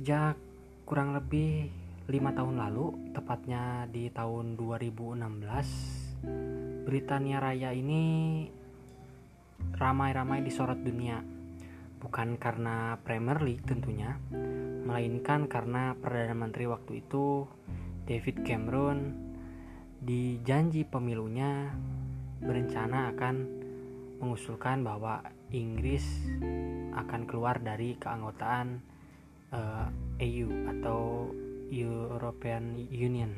[0.00, 0.40] Sejak
[0.88, 1.68] kurang lebih
[2.08, 8.48] lima tahun lalu, tepatnya di tahun 2016, Britania Raya ini
[9.76, 11.20] ramai-ramai disorot dunia.
[12.00, 14.16] Bukan karena Premier League tentunya,
[14.88, 17.44] melainkan karena Perdana Menteri waktu itu
[18.08, 19.12] David Cameron
[20.00, 21.76] di janji pemilunya
[22.40, 23.36] berencana akan
[24.16, 25.20] mengusulkan bahwa
[25.52, 26.24] Inggris
[26.96, 28.89] akan keluar dari keanggotaan
[29.54, 29.86] uh,
[30.18, 31.30] eh, EU atau
[31.70, 33.30] European Union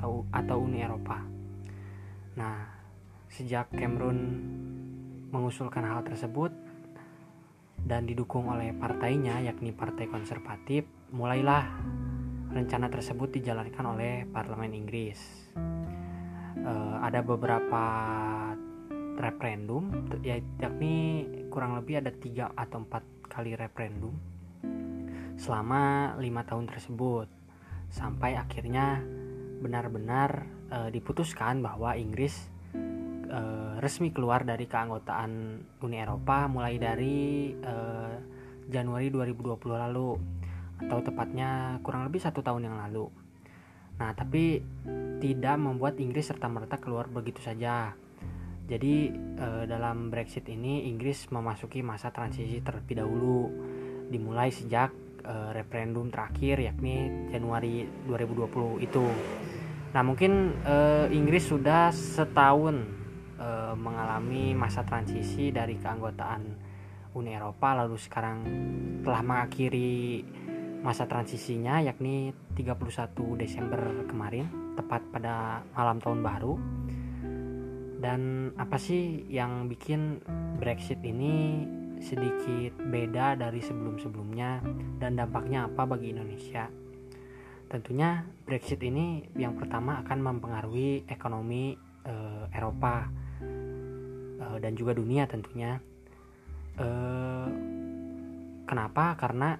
[0.00, 1.22] atau atau Uni Eropa.
[2.34, 2.56] Nah,
[3.28, 4.18] sejak Cameron
[5.32, 6.52] mengusulkan hal tersebut
[7.82, 11.66] dan didukung oleh partainya yakni Partai Konservatif, mulailah
[12.52, 15.20] rencana tersebut dijalankan oleh Parlemen Inggris.
[16.62, 17.84] Uh, ada beberapa
[19.18, 19.88] referendum,
[20.22, 24.31] ya, yakni kurang lebih ada tiga atau empat kali referendum
[25.36, 27.28] selama lima tahun tersebut
[27.92, 29.04] sampai akhirnya
[29.62, 32.48] benar-benar e, diputuskan bahwa Inggris
[33.28, 33.40] e,
[33.78, 35.32] resmi keluar dari keanggotaan
[35.84, 37.74] Uni Eropa mulai dari e,
[38.72, 40.10] Januari 2020 lalu
[40.82, 43.06] atau tepatnya kurang lebih satu tahun yang lalu.
[44.02, 44.58] Nah, tapi
[45.22, 47.94] tidak membuat Inggris serta merta keluar begitu saja.
[48.66, 53.52] Jadi e, dalam Brexit ini Inggris memasuki masa transisi terlebih dahulu,
[54.10, 59.06] dimulai sejak uh, referendum terakhir yakni Januari 2020 itu.
[59.92, 62.82] Nah mungkin uh, Inggris sudah setahun
[63.38, 66.42] uh, mengalami masa transisi dari keanggotaan
[67.12, 68.38] Uni Eropa lalu sekarang
[69.04, 70.24] telah mengakhiri
[70.80, 73.78] masa transisinya yakni 31 Desember
[74.08, 76.54] kemarin tepat pada malam tahun baru
[78.02, 80.18] dan apa sih yang bikin
[80.58, 81.62] Brexit ini
[82.02, 84.60] sedikit beda dari sebelum-sebelumnya
[84.98, 86.66] dan dampaknya apa bagi Indonesia.
[87.70, 91.72] Tentunya Brexit ini yang pertama akan mempengaruhi ekonomi
[92.04, 92.14] e,
[92.52, 93.08] Eropa
[93.40, 95.80] e, dan juga dunia tentunya.
[96.76, 96.86] E,
[98.68, 99.16] kenapa?
[99.16, 99.56] Karena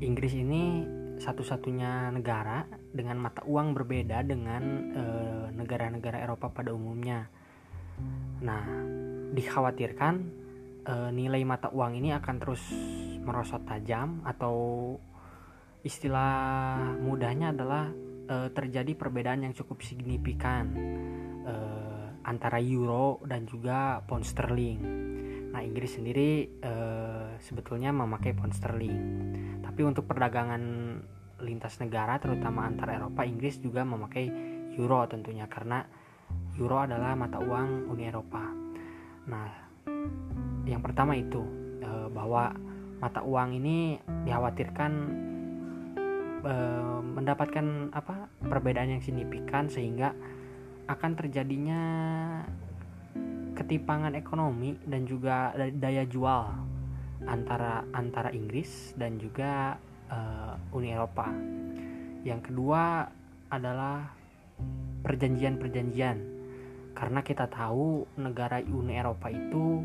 [0.00, 0.86] Inggris ini
[1.20, 2.64] satu-satunya negara
[2.94, 4.62] dengan mata uang berbeda dengan
[5.52, 7.26] negara-negara Eropa pada umumnya.
[8.40, 8.64] Nah,
[9.34, 10.39] dikhawatirkan
[10.84, 12.62] e, nilai mata uang ini akan terus
[13.20, 14.96] merosot tajam atau
[15.80, 17.88] istilah mudahnya adalah
[18.28, 20.64] e, terjadi perbedaan yang cukup signifikan
[21.44, 21.54] e,
[22.24, 24.80] antara euro dan juga pound sterling.
[25.50, 26.72] Nah, Inggris sendiri e,
[27.42, 29.00] sebetulnya memakai pound sterling.
[29.64, 30.62] Tapi untuk perdagangan
[31.40, 34.28] lintas negara terutama antara Eropa, Inggris juga memakai
[34.76, 35.82] euro tentunya karena
[36.60, 38.44] euro adalah mata uang Uni Eropa.
[39.26, 39.69] Nah,
[40.64, 41.40] yang pertama itu
[41.80, 42.52] eh, bahwa
[43.00, 43.96] mata uang ini
[44.28, 44.92] dikhawatirkan
[46.44, 50.12] eh, mendapatkan apa perbedaan yang signifikan sehingga
[50.90, 51.82] akan terjadinya
[53.54, 56.48] ketimpangan ekonomi dan juga daya jual
[57.28, 59.76] antara antara Inggris dan juga
[60.08, 61.28] uh, Uni Eropa.
[62.24, 63.04] Yang kedua
[63.52, 64.10] adalah
[65.04, 66.40] perjanjian-perjanjian.
[66.96, 69.84] Karena kita tahu negara Uni Eropa itu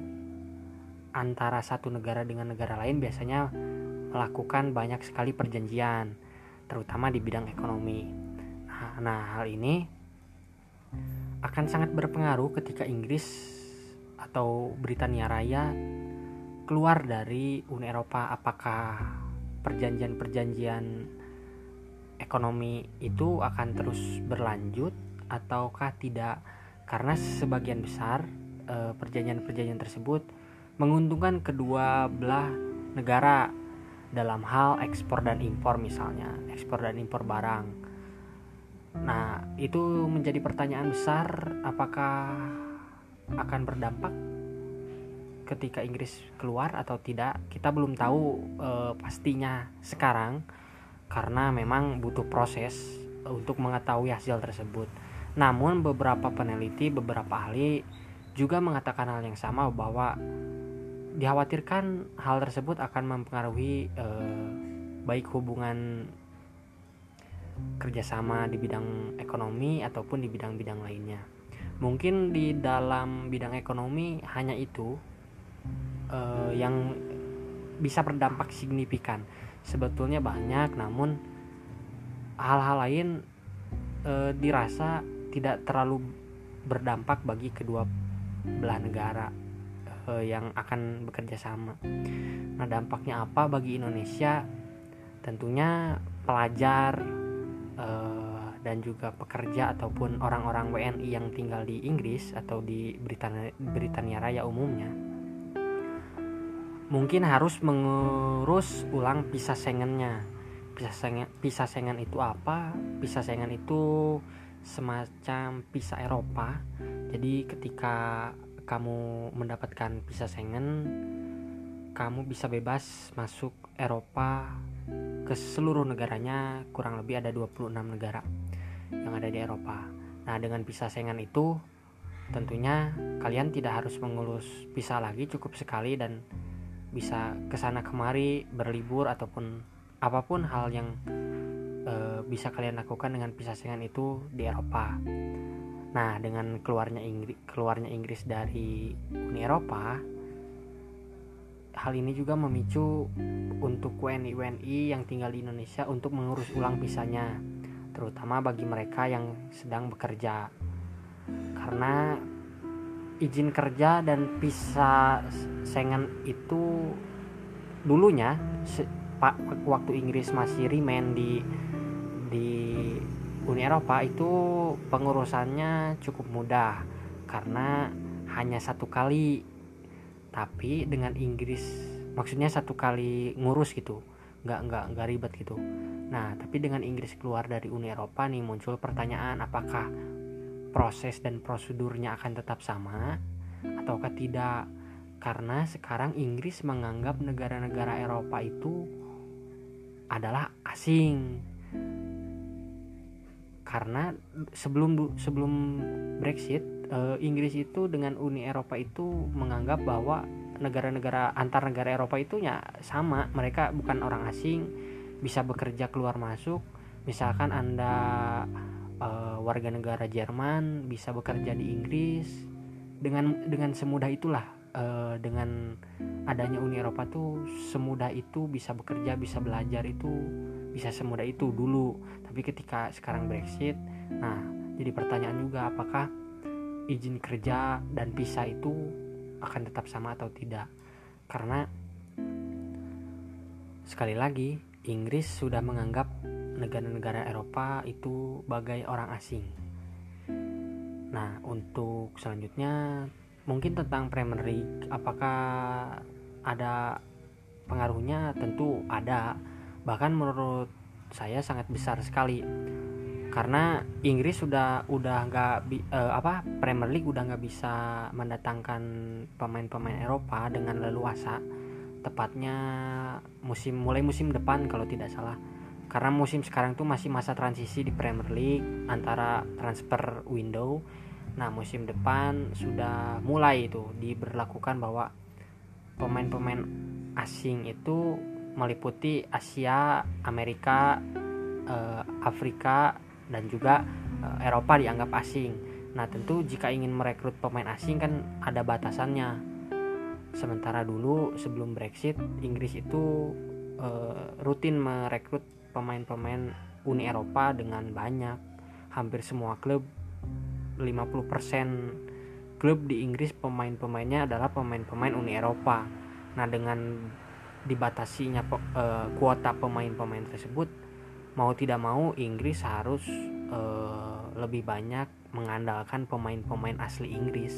[1.15, 3.47] antara satu negara dengan negara lain biasanya
[4.11, 6.11] melakukan banyak sekali perjanjian,
[6.67, 8.03] terutama di bidang ekonomi.
[8.67, 9.87] Nah, nah hal ini
[11.39, 13.23] akan sangat berpengaruh ketika Inggris
[14.19, 15.71] atau Britania Raya
[16.67, 18.31] keluar dari Uni Eropa.
[18.31, 18.99] Apakah
[19.63, 20.85] perjanjian-perjanjian
[22.19, 24.91] ekonomi itu akan terus berlanjut
[25.31, 26.43] ataukah tidak?
[26.85, 28.27] Karena sebagian besar
[28.67, 30.21] eh, perjanjian-perjanjian tersebut
[30.75, 32.51] menguntungkan kedua belah
[32.95, 33.47] negara
[34.11, 37.65] dalam hal ekspor dan impor misalnya ekspor dan impor barang.
[39.03, 41.27] Nah itu menjadi pertanyaan besar
[41.67, 42.31] apakah
[43.35, 44.13] akan berdampak
[45.45, 47.39] ketika Inggris keluar atau tidak?
[47.51, 48.21] Kita belum tahu
[48.55, 48.69] e,
[48.99, 50.43] pastinya sekarang
[51.11, 52.75] karena memang butuh proses
[53.27, 54.87] untuk mengetahui hasil tersebut.
[55.35, 57.83] Namun beberapa peneliti beberapa ahli
[58.35, 60.15] juga mengatakan hal yang sama bahwa
[61.15, 64.47] dikhawatirkan hal tersebut akan mempengaruhi eh,
[65.07, 66.07] baik hubungan
[67.79, 71.23] kerjasama di bidang ekonomi ataupun di bidang-bidang lainnya.
[71.79, 74.99] Mungkin di dalam bidang ekonomi hanya itu
[76.11, 76.91] eh, yang
[77.79, 79.23] bisa berdampak signifikan.
[79.65, 81.15] Sebetulnya banyak, namun
[82.35, 83.07] hal-hal lain
[84.03, 84.99] eh, dirasa
[85.31, 86.03] tidak terlalu
[86.67, 87.85] berdampak bagi kedua
[88.45, 89.44] belah negara
[90.07, 91.75] uh, yang akan bekerja sama.
[92.55, 94.45] Nah, dampaknya apa bagi Indonesia?
[95.25, 97.01] tentunya pelajar
[97.81, 104.21] uh, dan juga pekerja ataupun orang-orang WNI yang tinggal di Inggris atau di Britania, Britania
[104.21, 104.93] Raya umumnya
[106.85, 110.21] mungkin harus mengurus ulang visa Schengennya
[110.77, 114.21] visa Schengen visa Schengen itu apa visa Schengen itu
[114.61, 116.61] semacam visa Eropa
[117.09, 118.29] jadi ketika
[118.65, 120.89] kamu mendapatkan visa Schengen
[121.95, 124.51] kamu bisa bebas masuk Eropa
[125.23, 128.19] ke seluruh negaranya kurang lebih ada 26 negara
[128.91, 129.87] yang ada di Eropa.
[130.27, 131.55] Nah, dengan visa Schengen itu
[132.35, 132.91] tentunya
[133.23, 134.45] kalian tidak harus mengurus
[134.75, 136.19] visa lagi cukup sekali dan
[136.91, 139.61] bisa ke sana kemari berlibur ataupun
[140.03, 140.99] apa pun hal yang
[141.85, 141.93] e,
[142.27, 144.99] bisa kalian lakukan dengan visa Schengen itu di Eropa.
[145.95, 149.95] Nah, dengan keluarnya Inggris keluarnya Inggris dari Uni Eropa,
[151.71, 153.07] hal ini juga memicu
[153.63, 157.39] untuk WNI-WNI yang tinggal di Indonesia untuk mengurus ulang visanya,
[157.95, 160.51] terutama bagi mereka yang sedang bekerja.
[161.55, 162.19] Karena
[163.23, 165.23] izin kerja dan visa
[165.63, 166.91] Schengen itu
[167.87, 168.35] dulunya
[169.63, 171.39] waktu Inggris masih remain di
[172.27, 172.51] di
[173.45, 174.29] Uni Eropa itu
[174.89, 176.81] pengurusannya cukup mudah
[177.29, 177.93] karena
[178.33, 179.45] hanya satu kali
[180.33, 181.61] tapi dengan Inggris
[182.17, 184.01] maksudnya satu kali ngurus gitu
[184.45, 185.57] nggak nggak nggak ribet gitu.
[186.09, 189.89] Nah tapi dengan Inggris keluar dari Uni Eropa nih muncul pertanyaan apakah
[190.69, 193.17] proses dan prosedurnya akan tetap sama
[193.61, 194.69] ataukah tidak?
[195.17, 198.85] Karena sekarang Inggris menganggap negara-negara Eropa itu
[200.05, 201.41] adalah asing
[203.75, 204.15] karena
[204.55, 205.51] sebelum sebelum
[206.23, 206.63] Brexit
[206.95, 209.03] uh, Inggris itu dengan Uni Eropa itu
[209.35, 210.23] menganggap bahwa
[210.63, 213.27] negara-negara antar negara Eropa itu ya sama.
[213.35, 214.63] Mereka bukan orang asing
[215.19, 216.63] bisa bekerja keluar masuk.
[217.03, 217.93] Misalkan anda
[219.03, 222.31] uh, warga negara Jerman bisa bekerja di Inggris.
[222.95, 225.75] Dengan dengan semudah itulah uh, dengan
[226.31, 227.43] adanya Uni Eropa tuh
[227.75, 230.07] semudah itu bisa bekerja bisa belajar itu
[230.75, 231.95] bisa semudah itu dulu
[232.27, 233.79] tapi ketika sekarang Brexit
[234.11, 234.43] nah
[234.75, 236.11] jadi pertanyaan juga apakah
[236.91, 238.91] izin kerja dan visa itu
[239.39, 240.67] akan tetap sama atau tidak
[241.31, 241.65] karena
[243.87, 246.05] sekali lagi Inggris sudah menganggap
[246.55, 249.43] negara-negara Eropa itu bagai orang asing.
[251.11, 253.05] Nah, untuk selanjutnya
[253.45, 255.37] mungkin tentang Premier League apakah
[256.45, 257.01] ada
[257.67, 258.33] pengaruhnya?
[258.37, 259.37] Tentu ada.
[259.85, 260.69] Bahkan menurut
[261.13, 262.41] saya sangat besar sekali.
[263.29, 265.55] Karena Inggris sudah udah nggak
[265.91, 267.73] uh, apa Premier League udah nggak bisa
[268.15, 268.81] mendatangkan
[269.35, 271.37] pemain-pemain Eropa dengan leluasa.
[272.01, 272.57] Tepatnya
[273.43, 275.35] musim mulai musim depan kalau tidak salah.
[275.91, 280.81] Karena musim sekarang tuh masih masa transisi di Premier League antara transfer window.
[281.35, 285.11] Nah musim depan sudah mulai itu diberlakukan bahwa
[285.99, 286.63] pemain-pemain
[287.19, 288.15] asing itu
[288.55, 290.99] meliputi Asia Amerika
[291.67, 292.95] uh, Afrika
[293.27, 293.83] dan juga
[294.23, 295.51] uh, Eropa dianggap asing.
[295.95, 299.55] Nah, tentu jika ingin merekrut pemain asing kan ada batasannya.
[300.35, 303.31] Sementara dulu sebelum Brexit, Inggris itu
[303.79, 306.51] uh, rutin merekrut pemain-pemain
[306.83, 308.39] Uni Eropa dengan banyak.
[308.91, 309.83] Hampir semua klub
[310.79, 315.87] 50% klub di Inggris pemain-pemainnya adalah pemain-pemain Uni Eropa.
[316.35, 316.79] Nah, dengan
[317.65, 318.45] dibatasinya
[318.77, 320.69] uh, kuota pemain-pemain tersebut,
[321.35, 323.03] mau tidak mau Inggris harus
[323.49, 327.55] uh, lebih banyak mengandalkan pemain-pemain asli Inggris.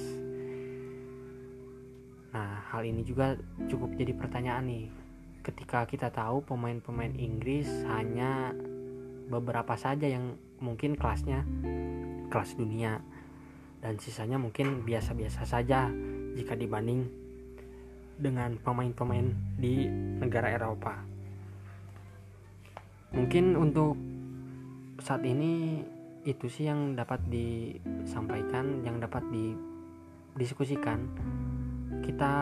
[2.34, 3.38] Nah, hal ini juga
[3.70, 4.86] cukup jadi pertanyaan nih.
[5.46, 8.52] Ketika kita tahu pemain-pemain Inggris hanya
[9.28, 11.44] beberapa saja yang mungkin kelasnya
[12.28, 13.00] kelas dunia
[13.80, 15.88] dan sisanya mungkin biasa-biasa saja
[16.36, 17.27] jika dibanding
[18.18, 19.86] dengan pemain-pemain di
[20.18, 20.94] negara Eropa.
[23.14, 23.96] Mungkin untuk
[25.00, 25.80] saat ini
[26.28, 31.00] itu sih yang dapat disampaikan yang dapat didiskusikan.
[32.04, 32.34] Kita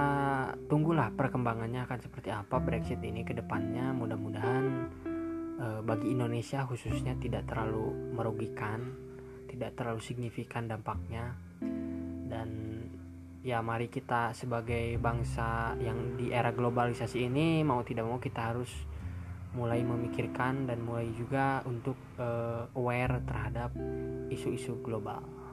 [0.65, 3.94] tunggulah perkembangannya akan seperti apa Brexit ini ke depannya.
[3.94, 4.65] Mudah-mudahan
[5.62, 9.05] e, bagi Indonesia khususnya tidak terlalu merugikan
[9.55, 11.32] tidak terlalu signifikan dampaknya.
[12.27, 12.75] Dan
[13.46, 18.74] ya mari kita sebagai bangsa yang di era globalisasi ini mau tidak mau kita harus
[19.54, 23.70] mulai memikirkan dan mulai juga untuk uh, aware terhadap
[24.34, 25.45] isu-isu global.